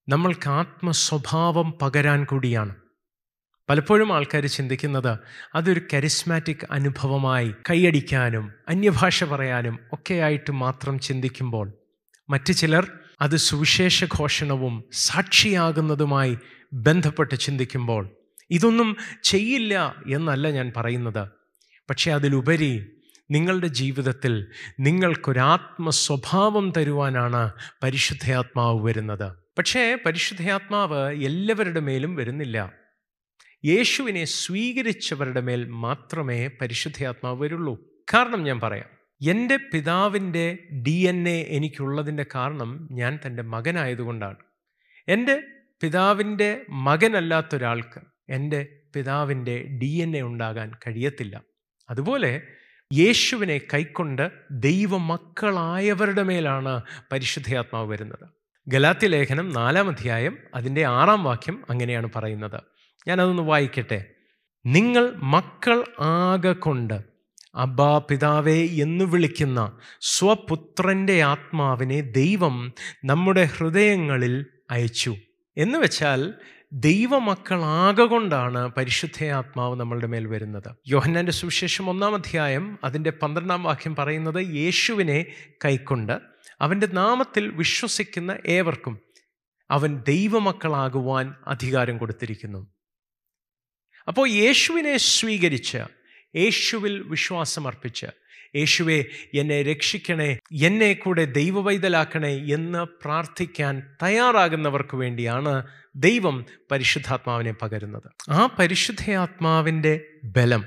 [0.09, 2.80] നമ്മൾക്ക് ആത്മസ്വഭാവം പകരാൻ കൂടിയാണ്.
[3.71, 5.19] പലപ്പോഴും ആൾക്കാർ ചിന്തിക്കുന്നത്
[5.55, 11.73] അതൊരു കരിസ്മാറ്റിക് അനുഭവമായി കൈയടിക്കാനും അന്യഭാഷ പറയാനും ഒക്കെയായിട്ട് മാത്രം ചിന്തിക്കുമ്പോൾ
[12.31, 16.39] മറ്റു ചിലർ അത് സുവിശേഷ ഘോഷണവും സാക്ഷിയാകുന്നതുമായി
[16.73, 18.11] ബന്ധപ്പെട്ട് ചിന്തിക്കുമ്പോൾ
[18.51, 21.29] ഇതൊന്നും ചെയ്യില്ല എന്നല്ല ഞാൻ പറയുന്നത്.
[21.91, 22.87] പക്ഷേ അതിലുപരി
[23.31, 24.47] നിങ്ങളുടെ ജീവിതത്തിൽ
[24.81, 29.33] നിങ്ങൾക്കൊരാത്മസ്വഭാവം തരുവാനാണ് പരിശുദ്ധയാത്മാവ് വരുന്നത്.
[29.59, 32.80] പക്ഷേ പരിശുദ്ധയാത്മാവ് എല്ലാവരുടെ മേലും വരുന്നില്ല.
[33.65, 37.79] യേശുവിനെ സ്വീകരിച്ചവരുടെ മേൽ മാത്രമേ പരിശുദ്ധയാത്മാവ് വരുള്ളൂ.
[38.15, 44.37] കാരണം ഞാൻ പറയാം എന്റെ പിതാവിന്റെ ഡി എൻ എ എനിക്കുള്ളതിന്റെ കാരണം ഞാൻ തന്റെ മകനായതുകൊണ്ടാണ്.
[45.09, 45.43] എന്റെ
[45.83, 51.43] പിതാവിന്റെ മകനല്ലാത്തൊരാൾക്ക് എന്റെ പിതാവിന്റെ ഡി എൻ എ ഉണ്ടാകാൻ കഴിയത്തില്ല.
[51.91, 52.43] അതുപോലെ
[52.95, 58.29] യേശുവിനെ കൈക്കൊണ്ട് ദൈവമക്കളായവരുടെ മേലാണ് പരിശുദ്ധയാത്മാവ് വരുന്നത്.
[58.69, 62.63] ഗലാത്തി ലേഖനം നാലാം അധ്യായം അതിന്റെ ആറാം വാക്യം അങ്ങനെയാണ് പറയുന്നത്.
[63.09, 64.05] ഞാനതൊന്ന് വായിക്കട്ടെ.
[64.67, 67.01] നിങ്ങൾ മക്കൾ ആകെ കൊണ്ട്
[67.55, 72.73] അബ്ബാ പിതാവേ എന്ന് വിളിക്കുന്ന സ്വപുത്രന്റെ ആത്മാവിനെ ദൈവം
[73.05, 75.17] നമ്മുടെ ഹൃദയങ്ങളിൽ അയച്ചു.
[75.57, 76.35] എന്ന് വെച്ചാൽ
[76.73, 80.77] ദൈവമക്കളാകെ കൊണ്ടാണ് പരിശുദ്ധ ആത്മാവ് നമ്മളുടെ മേൽ വരുന്നത്.
[80.89, 85.27] യോഹന്നാന്റെ സുവിശേഷം ഒന്നാം അധ്യായം അതിന്റെ പന്ത്രണ്ടാം വാക്യം പറയുന്നത് യേശുവിനെ
[85.65, 86.19] കൈക്കൊണ്ട്
[86.61, 89.01] അവന്റെ നാമത്തിൽ വിശ്വസിക്കുന്ന ഏവർക്കും
[89.71, 92.67] അവൻ ദൈവമക്കളാകുവാൻ അധികാരം കൊടുത്തിരിക്കുന്നു.
[94.09, 95.79] അപ്പോൾ യേശുവിനെ സ്വീകരിച്ച്
[96.37, 98.07] യേശുവിൽ വിശ്വാസമർപ്പിച്ച്
[98.57, 99.05] യേശുവെ
[99.35, 105.63] എന്നെ രക്ഷിക്കണേ എന്നെ കൂടെ ദൈവവൈതലാക്കണേ എന്ന് പ്രാർത്ഥിക്കാൻ തയ്യാറാകുന്നവർക്ക് വേണ്ടിയാണ്
[105.97, 108.09] ദൈവം പരിശുദ്ധാത്മാവിനെ പകരുന്നത്.
[108.31, 110.65] ആ പരിശുദ്ധയാത്മാവിന്റെ ബലം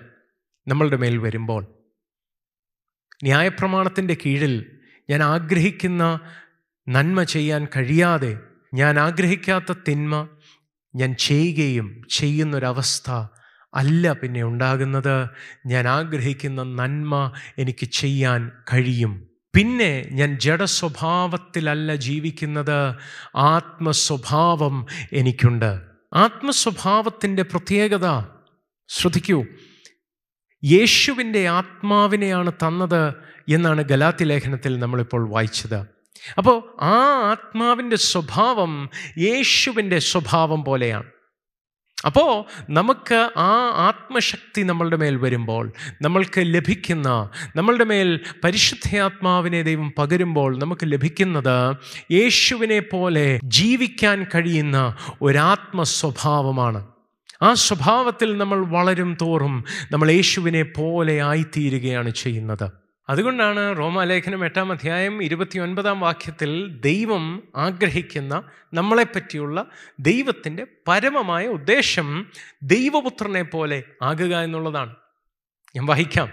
[0.67, 1.63] നമ്മളുടെ മേൽ വരുമ്പോൾ
[3.23, 6.19] ന്യായപ്രമാണത്തിന്റെ കീഴിൽ ഞാൻ ആഗ്രഹിക്കുന്ന
[6.87, 8.37] നന്മ ചെയ്യാൻ കഴിയാതെ
[8.73, 10.29] ഞാൻ ആഗ്രഹിക്കാത്ത തിന്മ
[10.95, 13.11] ഞാൻ ചെയ്യുകയും ചെയ്യുന്നൊരവസ്ഥ
[13.73, 15.29] അല്ല പിന്നെ ഉണ്ടാകുന്നത്.
[15.65, 19.27] ഞാൻ ആഗ്രഹിക്കുന്ന നന്മ എനിക്ക് ചെയ്യാൻ കഴിയും.
[19.55, 22.95] പിന്നെ ഞാൻ ജഡസ്വഭാവത്തിലല്ല ജീവിക്കുന്നത്.
[23.35, 25.81] ആത്മസ്വഭാവം എനിക്കുണ്ട്.
[26.13, 28.21] ആത്മസ്വഭാവത്തിന്റെ പ്രത്യേകത
[28.87, 29.45] ശ്രദ്ധിക്കൂ.
[30.63, 33.13] യേശുവിന്റെ ആത്മാവിനെയാണ് തന്നത്
[33.49, 35.92] എന്നാണ് ഗലാത്തി ലേഖനത്തിൽ നമ്മളിപ്പോൾ വായിച്ചത്.
[36.37, 36.97] അപ്പോൾ ആ
[37.31, 41.03] ആത്മാവിന്റെ സ്വഭാവം യേശുവിന്റെ സ്വഭാവം പോലെയാണ്.
[42.05, 50.81] അപ്പോൾ നമുക്ക് ആ ആത്മശക്തി നമ്മളുടെ മേൽ വരുമ്പോൾ നമ്മൾക്ക് ലഭിക്കുന്ന നമ്മളുടെ മേൽ പരിശുദ്ധയാത്മാവിനെ ദൈവം പകരുമ്പോൾ നമുക്ക്
[50.85, 51.75] ലഭിക്കുന്നത്
[52.11, 56.87] യേശുവിനെ പോലെ ജീവിക്കാൻ കഴിയുന്ന ഒരാത്മ സ്വഭാവമാണ്
[57.41, 62.82] ആ സ്വഭാവത്തിൽ നമ്മൾ വളരും തോറും നമ്മൾ യേശുവിനെ പോലെ ആയിത്തീരുകയാണ് ചെയ്യുന്നത്.
[63.09, 69.65] അതുകൊണ്ടാണ് റോമാലേഖനം എട്ടാം അധ്യായം ഇരുപത്തിയൊൻപതാം വാക്യത്തിൽ ദൈവം ആഗ്രഹിക്കുന്ന നമ്മളെപ്പറ്റിയുള്ള
[69.99, 72.27] ദൈവത്തിന്റെ പരമമായ ഉദ്ദേശം
[72.63, 74.95] ദൈവപുത്രനെ പോലെ ആകുക എന്നുള്ളതാണ്.
[75.75, 76.29] ഞാൻ വഹിക്കാം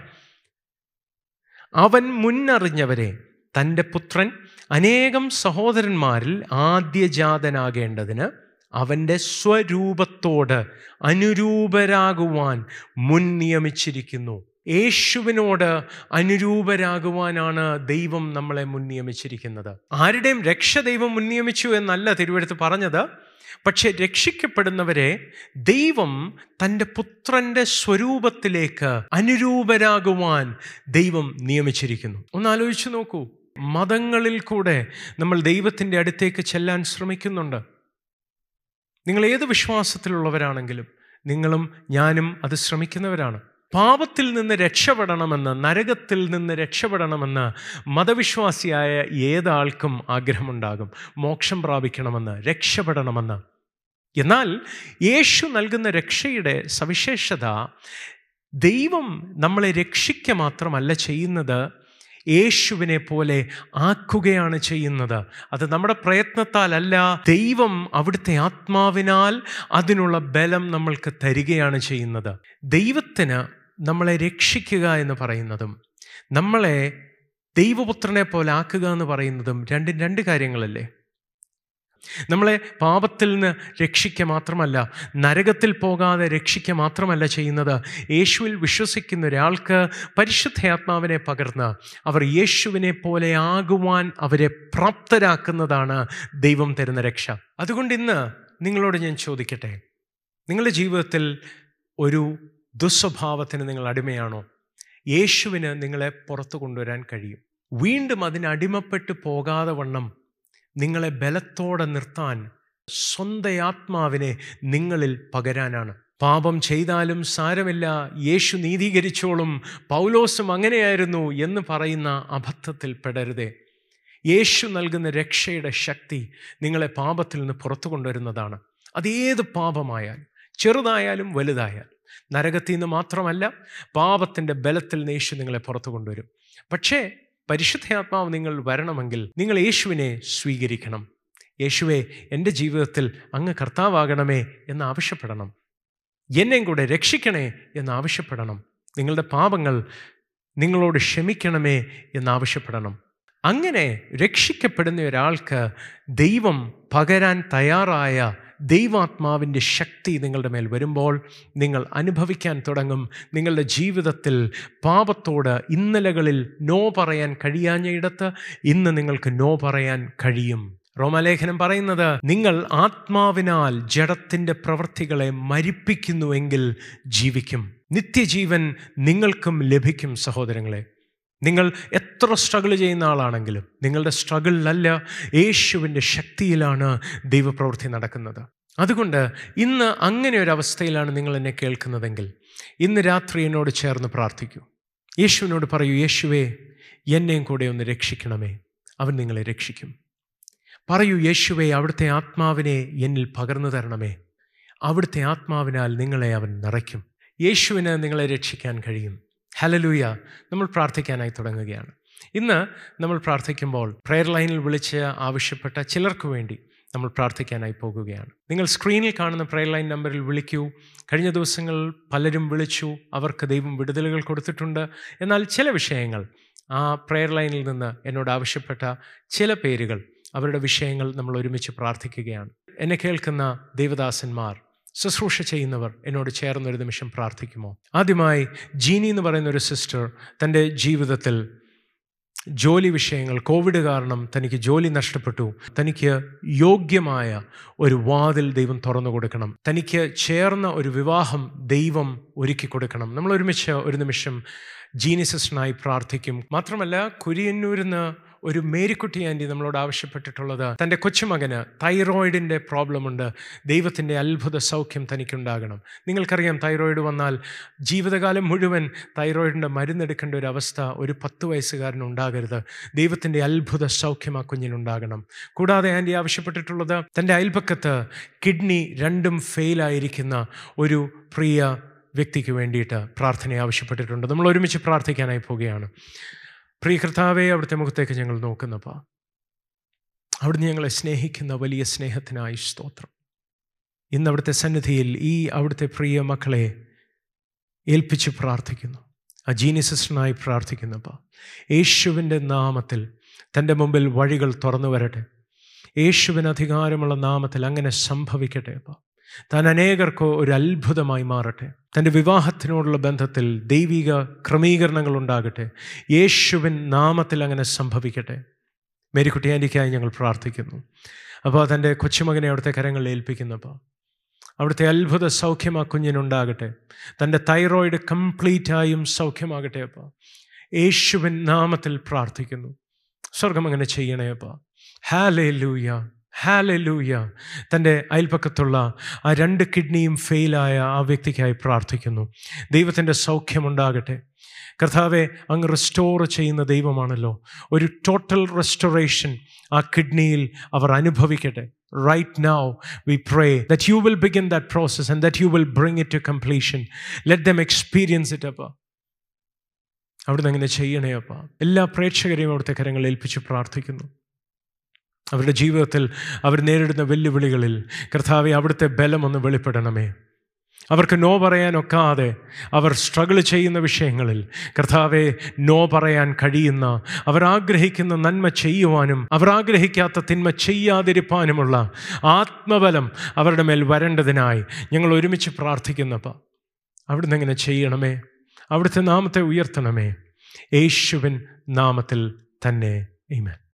[1.75, 3.17] അവൻ മുന്നറിഞ്ഞവരെ
[3.59, 4.31] തന്റെ പുത്രൻ
[4.71, 8.31] അനേകം സഹോദരന്മാരിൽ ആദ്യജാതനാകേണ്ടതിന്
[8.73, 10.65] അവന്റെ സ്വരൂപത്തോട്
[11.01, 12.65] അനുരൂപരാകുവാൻ
[12.97, 22.57] മുൻ നിയമിച്ചിരിക്കുന്നു യേശുവിനോട് അനുരൂപരാകുവാനാണ് ദൈവം നമ്മളെ മുൻ നിയമിച്ചിരിക്കുന്നത് ആരുടെയും രക്ഷ ദൈവം മുൻ നിയമിച്ചു എന്നല്ല തിരുവെടുത്ത്
[22.61, 23.31] പറഞ്ഞത്.
[23.65, 30.55] പക്ഷെ രക്ഷിക്കപ്പെടുന്നവരെ ദൈവം തന്റെ പുത്രന്റെ സ്വരൂപത്തിലേക്ക് അനുരൂപരാകുവാൻ
[30.89, 32.23] ദൈവം നിയമിച്ചിരിക്കുന്നു.
[32.33, 33.29] ഒന്ന് ആലോചിച്ച് നോക്കൂ.
[33.57, 34.85] മതങ്ങളിൽ കൂടെ
[35.19, 37.61] നമ്മൾ ദൈവത്തിന്റെ അടുത്തേക്ക് ചെല്ലാൻ ശ്രമിക്കുന്നുണ്ട്.
[39.07, 40.85] നിങ്ങൾ ഏത് വിശ്വാസത്തിലുള്ളവരാണെങ്കിലും
[41.25, 43.41] നിങ്ങളും ഞാനും അത് ശ്രമിക്കുന്നവരാണ്.
[43.73, 47.51] പാപത്തിൽ നിന്ന് രക്ഷപ്പെടണമെന്ന് നരകത്തിൽ നിന്ന് രക്ഷപ്പെടണമെന്ന്
[47.89, 50.91] മതവിശ്വാസിയായ ഏതാൾക്കും ആഗ്രഹമുണ്ടാകും.
[51.17, 53.41] മോക്ഷം പ്രാപിക്കണമെന്ന് രക്ഷപ്പെടണമെന്ന്.
[54.19, 54.59] എന്നാൽ
[55.01, 57.67] യേശു നൽകുന്ന രക്ഷയുടെ സവിശേഷത
[58.53, 61.71] ദൈവം നമ്മളെ രക്ഷിക്കുക മാത്രമല്ല ചെയ്യുന്നത്
[62.27, 65.25] യേശുവിനെ പോലെ ആക്കുകയാണ് ചെയ്യുന്നത്.
[65.53, 72.39] അത് നമ്മുടെ പ്രയത്നത്താലല്ല ദൈവം അവിടുത്തെ ആത്മാവിനാൽ അതിനുള്ള ബലം നമ്മൾക്ക് തരികയാണ് ചെയ്യുന്നത്.
[72.63, 75.81] ദൈവത്തിന് നമ്മളെ രക്ഷിക്കുക എന്ന് പറയുന്നതും
[76.31, 77.07] നമ്മളെ
[77.57, 80.87] ദൈവപുത്രനെ പോലെ ആക്കുക എന്ന് പറയുന്നതും രണ്ടും രണ്ട് കാര്യങ്ങളല്ലേ?
[82.29, 87.81] നമ്മളെ പാപത്തിൽ നിന്ന് രക്ഷിക്കുക മാത്രമല്ല നരകത്തിൽ പോകാതെ രക്ഷിക്കുക മാത്രമല്ല ചെയ്യുന്നത്.
[88.11, 91.75] യേശുവിൽ വിശ്വസിക്കുന്ന ഒരാൾക്ക് പരിശുദ്ധയാത്മാവിനെ പകർന്ന്
[92.07, 96.07] അവർ യേശുവിനെ പോലെ ആകുവാൻ അവരെ പ്രാപ്തരാക്കുന്നതാണ്
[96.39, 97.31] ദൈവം തരുന്ന രക്ഷ.
[97.59, 99.81] അതുകൊണ്ട് ഇന്ന് നിങ്ങളോട് ഞാൻ ചോദിക്കട്ടെ
[100.49, 101.37] നിങ്ങളുടെ ജീവിതത്തിൽ
[101.99, 102.37] ഒരു
[102.75, 104.45] ദുസ്വഭാവത്തിന് നിങ്ങൾ അടിമയാണോ?
[105.07, 107.39] യേശുവിന് നിങ്ങളെ പുറത്തു കൊണ്ടുവരാൻ കഴിയും.
[107.73, 110.11] വീണ്ടും അതിനടിമപ്പെട്ടു പോകാതെ വണ്ണം
[110.77, 112.49] നിങ്ങളെ ബലത്തോടെ നിർത്താൻ
[112.89, 115.95] സ്വന്തം ആത്മാവിനെ നിങ്ങളിൽ പകരാനാണ്.
[116.21, 123.53] പാപം ചെയ്താലും സാരമില്ല യേശു നീതീകരിച്ചോളും പൗലോസും അങ്ങനെയായിരുന്നു എന്ന് പറയുന്ന അബദ്ധത്തിൽ പെടരുതേ.
[124.25, 126.31] യേശു നൽകുന്ന രക്ഷയുടെ ശക്തി
[126.61, 128.59] നിങ്ങളെ പാപത്തിൽ നിന്ന് പുറത്തു കൊണ്ടുവരുന്നതാണ്.
[128.95, 130.25] അതേത് പാപമായാലും
[130.57, 132.00] ചെറുതായാലും വലുതായാലും.
[132.33, 133.53] നരകത്തിൽ നിന്ന് മാത്രമല്ല
[133.95, 136.25] പാപത്തിന്റെ ബലത്തിൽ നിന്ന് യേശു നിങ്ങളെ പുറത്തു കൊണ്ടുവരും.
[136.71, 137.11] പക്ഷേ
[137.49, 141.07] പരിശുദ്ധാത്മാവ് നിങ്ങൾ വരണമെങ്കിൽ നിങ്ങൾ യേശുവിനെ സ്വീകരിക്കണം.
[141.61, 145.53] യേശുവെ എന്റെ ജീവിതത്തിൽ അങ്ങ് കർത്താവാകണമേ എന്ന് ആവശ്യപ്പെടണം.
[146.37, 148.63] എന്നെയും കൂടെ രക്ഷിക്കണേ എന്ന് ആവശ്യപ്പെടണം.
[148.97, 149.83] നിങ്ങളുടെ പാപങ്ങൾ
[150.57, 152.99] നിങ്ങളോട് ക്ഷമിക്കണമേ എന്ന് ആവശ്യപ്പെടണം.
[153.45, 155.69] അങ്ങനെ രക്ഷിക്കപ്പെടുന്ന ഒരാൾക്ക്
[156.09, 161.21] ദൈവം പകരാൻ തയ്യാറായ ദൈവാത്മാവിന്റെ ശക്തി നിങ്ങളുടെ മേൽ വരുമ്പോൾ
[161.57, 163.09] നിങ്ങൾ അനുഭവിക്കാൻ തുടങ്ങും.
[163.33, 164.51] നിങ്ങളുടെ ജീവിതത്തിൽ
[164.85, 168.31] പാപത്തോട് ഇന്നലകളിൽ നോ പറയാൻ കഴിയാഞ്ഞയിടത്ത്
[168.63, 170.77] ഇന്ന് നിങ്ങൾക്ക് നോ പറയാൻ കഴിയും.
[170.99, 176.75] റോമലേഖനം പറയുന്നത് നിങ്ങൾ ആത്മാവിനാൽ ജഡത്തിന്റെ പ്രവൃത്തികളെ മരിപ്പിക്കുന്നുവെങ്കിൽ
[177.07, 177.71] ജീവിക്കും.
[177.91, 180.85] നിത്യജീവൻ നിങ്ങൾക്കും ലഭിക്കും സഹോദരങ്ങളെ.
[181.43, 188.45] നിങ്ങൾ എത്ര സ്ട്രഗിൾ ചെയ്യുന്ന ആളാണെങ്കിലും നിങ്ങളുടെ സ്ട്രഗിളിലല്ല യേശുവിന്റെ ശക്തിയിലാണ് ദൈവപ്രവൃത്തി നടക്കുന്നത്.
[188.79, 192.33] അതുകൊണ്ട് ഇന്ന് അങ്ങനെ ഒരു അവസ്ഥയിലാണ് നിങ്ങൾ എന്നെ കേൾക്കുന്നതെങ്കിൽ
[192.79, 194.61] ഇന്ന് രാത്രി എന്നോട് ചേർന്ന് പ്രാർത്ഥിക്കൂ.
[195.19, 196.53] യേശുവിനോട് പറയൂ യേശുവേ
[197.07, 198.57] എന്നെയും കൂടെ ഒന്ന് രക്ഷിക്കണമേ.
[198.99, 199.95] അവൻ നിങ്ങളെ രക്ഷിക്കും.
[200.89, 204.15] പറയൂ യേശുവേ അവിടുത്തെ ആത്മാവിനെ എന്നിൽ പകർന്നു തരണമേ.
[204.83, 207.03] അവിടുത്തെ ആത്മാവിനാൽ നിങ്ങളെ അവൻ നിറയ്ക്കും.
[207.41, 209.30] യേശുവിന് നിങ്ങളെ രക്ഷിക്കാൻ കഴിയും.
[209.61, 210.15] ഹലലൂയ
[210.51, 211.91] നമ്മൾ പ്രാർത്ഥിക്കാനായി തുടങ്ങുകയാണ്.
[212.35, 212.67] ഇന്ന്
[213.03, 216.59] നമ്മൾ പ്രാർത്ഥിക്കുമ്പോൾ പ്രെയർ ലൈനിൽ വിളിച്ച് ആവശ്യപ്പെട്ട ചിലർക്ക് വേണ്ടി
[216.95, 218.25] നമ്മൾ പ്രാർത്ഥിക്കാനായി പോകുകയാണ്.
[218.49, 220.71] നിങ്ങൾ സ്ക്രീനിൽ കാണുന്ന പ്രെയർ ലൈൻ നമ്പറിൽ വിളിക്കൂ.
[221.13, 222.97] കഴിഞ്ഞ ദിവസങ്ങൾ പലരും വിളിച്ചു.
[223.13, 224.89] അവർക്ക് ദൈവം വിടുതലുകൾ കൊടുത്തിട്ടുണ്ട്.
[225.21, 226.27] എന്നാൽ ചില വിഷയങ്ങൾ
[226.71, 228.95] ആ പ്രെയർ ലൈനിൽ നിന്ന് എന്നോട് ആവശ്യപ്പെട്ട
[229.29, 230.03] ചില പേരുകൾ
[230.35, 232.49] അവരുടെ വിഷയങ്ങൾ നമ്മൾ ഒരുമിച്ച് പ്രാർത്ഥിക്കുകയാണ്.
[232.79, 234.59] എന്നെ കേൾക്കുന്ന ദേവദാസന്മാർ
[234.93, 237.77] ശുശ്രൂഷ ചെയ്യുന്നവർ എന്നോട് ചേർന്നൊരു നിമിഷം പ്രാർത്ഥിക്കുമോ?
[237.95, 240.11] ആദ്യമായി ജീനി എന്ന് പറയുന്ന ഒരു സിസ്റ്റർ
[240.43, 241.49] തന്റെ ജീവിതത്തിൽ
[242.47, 245.55] ജോലി വിഷയങ്ങൾ കോവിഡ് കാരണം തനിക്ക് ജോലി നഷ്ടപ്പെട്ടു.
[245.79, 247.41] തനിക്ക് യോഗ്യമായ
[247.79, 249.57] ഒരു വാതിൽ ദൈവം തുറന്നു കൊടുക്കണം.
[249.67, 253.15] തനിക്ക് ചേർന്ന ഒരു വിവാഹം ദൈവം ഒരുക്കി കൊടുക്കണം.
[253.15, 254.43] നമ്മൾ ഒരുമിച്ച് ഒരു നിമിഷം
[254.95, 256.43] ജീനി സിസ്റ്ററിനായി പ്രാർത്ഥിക്കും.
[256.51, 260.77] മാത്രമല്ല കുരിയന്നൂരിൽ നിന്ന് ഒരു മേരിക്കുട്ടി ആന്റി നമ്മളോട് ആവശ്യപ്പെട്ടിട്ടുള്ളത്.
[260.83, 263.29] തന്റെ കൊച്ചുമകന് തൈറോയിഡിന്റെ പ്രോബ്ലമുണ്ട്.
[263.65, 265.81] ദൈവത്തിന്റെ അത്ഭുത സൗഖ്യം തനിക്കുണ്ടാകണം.
[266.07, 267.39] നിങ്ങൾക്കറിയാം തൈറോയിഡ് വന്നാൽ
[267.81, 272.63] ജീവിതകാലം മുഴുവൻ തൈറോയിഡിന്റെ മരുന്നെടുക്കേണ്ട ഒരു അവസ്ഥ ഒരു പത്ത് വയസ്സുകാരന് ഉണ്ടാകരുത്.
[272.95, 278.05] ദൈവത്തിന്റെ അത്ഭുത സൗഖ്യം ആ കുഞ്ഞിനുണ്ടാകണം കൂടാതെ ആന്റി ആവശ്യപ്പെട്ടിട്ടുള്ളത് തന്റെ അയൽപക്കത്ത്
[278.45, 280.45] കിഡ്നി രണ്ടും ഫെയിലായിരിക്കുന്ന
[280.77, 281.77] ഒരു പ്രിയ
[282.15, 284.27] വ്യക്തിക്ക് വേണ്ടിയിട്ട് പ്രാർത്ഥന ആവശ്യപ്പെട്ടിട്ടുണ്ട്.
[284.27, 285.89] നമ്മൾ ഒരുമിച്ച് പ്രാർത്ഥിക്കാനായി പോവുകയാണ്.
[286.83, 289.03] പ്രിയ കർത്താവെ അവിടുത്തെ മുഖത്തേക്ക് ഞങ്ങൾ നോക്കുന്നപ്പോൾ
[290.41, 293.09] അവിടുന്ന് ഞങ്ങളെ സ്നേഹിക്കുന്ന വലിയ സ്നേഹത്തിനായി സ്തോത്രം.
[294.11, 296.85] ഇന്ന് അവിടുത്തെ സന്നിധിയിൽ ഈ അവിടുത്തെ പ്രിയ മക്കളെ
[297.87, 298.97] ഏൽപ്പിച്ച് പ്രാർത്ഥിക്കുന്നു.
[299.49, 301.07] ആ ജീനിസിസ്റ്റിനായി പ്രാർത്ഥിക്കുന്നപ്പ.
[301.71, 303.09] യേശുവിന്റെ നാമത്തിൽ
[303.59, 305.25] തന്റെ മുമ്പിൽ വഴികൾ തുറന്നു വരട്ടെ.
[305.97, 308.95] യേശുവിന് അധികാരമുള്ള നാമത്തിൽ അങ്ങനെ സംഭവിക്കട്ടെ അപ്പാ.
[309.53, 311.71] താൻ അനേകർക്ക് ഒരു അത്ഭുതമായി മാറട്ടെ.
[311.97, 315.69] തന്റെ വിവാഹത്തിനോടുള്ള ബന്ധത്തിൽ ദൈവിക ക്രമീകരണങ്ങൾ ഉണ്ടാകട്ടെ.
[316.11, 318.43] യേശുവിൻ നാമത്തിൽ അങ്ങനെ സംഭവിക്കട്ടെ.
[319.15, 320.83] മേരിക്കുട്ടി ആന്റിക്കായി ഞങ്ങൾ പ്രാർത്ഥിക്കുന്നു.
[321.45, 323.79] അപ്പോൾ തന്റെ കൊച്ചുമകനെ അവിടുത്തെ കരങ്ങളിൽ ഏൽപ്പിക്കുന്നപ്പോൾ
[324.59, 326.73] അവിടുത്തെ അത്ഭുത സൗഖ്യം ആ കുഞ്ഞിനുണ്ടാകട്ടെ.
[327.23, 330.11] തന്റെ തൈറോയിഡ് കംപ്ലീറ്റായും സൗഖ്യമാകട്ടെ അപ്പോൾ
[330.73, 332.75] യേശുവിൻ നാമത്തിൽ പ്രാർത്ഥിക്കുന്നു.
[333.33, 334.59] സ്വർഗം അങ്ങനെ ചെയ്യണേ അപ്പോൾ
[335.09, 336.07] ഹാലേ ലൂയ
[336.43, 337.29] ഹാലലൂയ
[337.75, 338.93] തന്റെ അയൽപ്പക്കത്തുള്ള
[339.25, 342.33] ആ രണ്ട് കിഡ്നിയും ഫെയിലായ ആ വ്യക്തിക്കായി പ്രാർത്ഥിക്കുന്നു.
[342.71, 344.21] ദൈവത്തിന്റെ സൗഖ്യമുണ്ടാകട്ടെ
[344.83, 347.43] കർത്താവെ അങ്ങ് റെസ്റ്റോർ ചെയ്യുന്ന ദൈവമാണല്ലോ.
[347.71, 349.37] ഒരു ടോട്ടൽ റെസ്റ്റോറേഷൻ
[349.73, 351.69] ആ കിഡ്നിയിൽ അവർ അനുഭവിക്കട്ടെ.
[352.09, 352.73] Right now
[353.07, 356.17] we pray that you will begin that process and that you will bring it to
[356.29, 356.85] completion
[357.27, 358.61] let them experience it അപ്പ
[360.27, 364.20] അവിടുന്ന് അങ്ങനെ ചെയ്യണേ അപ്പ എല്ലാ പ്രേക്ഷകരെയും അവിടുത്തെ കരങ്ങൾ ഏൽപ്പിച്ച് പ്രാർത്ഥിക്കുന്നു.
[365.33, 366.09] അവരുടെ ജീവിതത്തിൽ
[366.45, 367.83] അവർ നേരിടുന്ന വെല്ലുവിളികളിൽ
[368.15, 370.13] കർത്താവെ അവിടുത്തെ ബലം ഒന്ന് വെളിപ്പെടണമേ.
[370.91, 372.35] അവർക്ക് നോ പറയാനൊക്കാതെ
[372.73, 374.47] അവർ സ്ട്രഗിൾ ചെയ്യുന്ന വിഷയങ്ങളിൽ
[374.79, 381.91] കർത്താവെ നോ പറയാൻ കഴിയുന്ന അവർ ആഗ്രഹിക്കുന്ന നന്മ ചെയ്യുവാനും അവർ ആഗ്രഹിക്കാത്ത തിന്മ ചെയ്യാതിരിപ്പാനുമുള്ള
[382.23, 386.41] ആത്മബലം അവരുടെ മേൽ വരേണ്ടതിനായി ഞങ്ങൾ ഒരുമിച്ച് പ്രാർത്ഥിക്കുന്നപ്പോൾ
[387.09, 388.21] അവിടുന്ന് എങ്ങനെ ചെയ്യണമേ.
[388.71, 390.13] അവിടുത്തെ നാമത്തെ ഉയർത്തണമേ.
[390.73, 392.33] യേശുവിൻ നാമത്തിൽ
[392.67, 393.07] തന്നെ.
[393.31, 393.70] ഈമൻ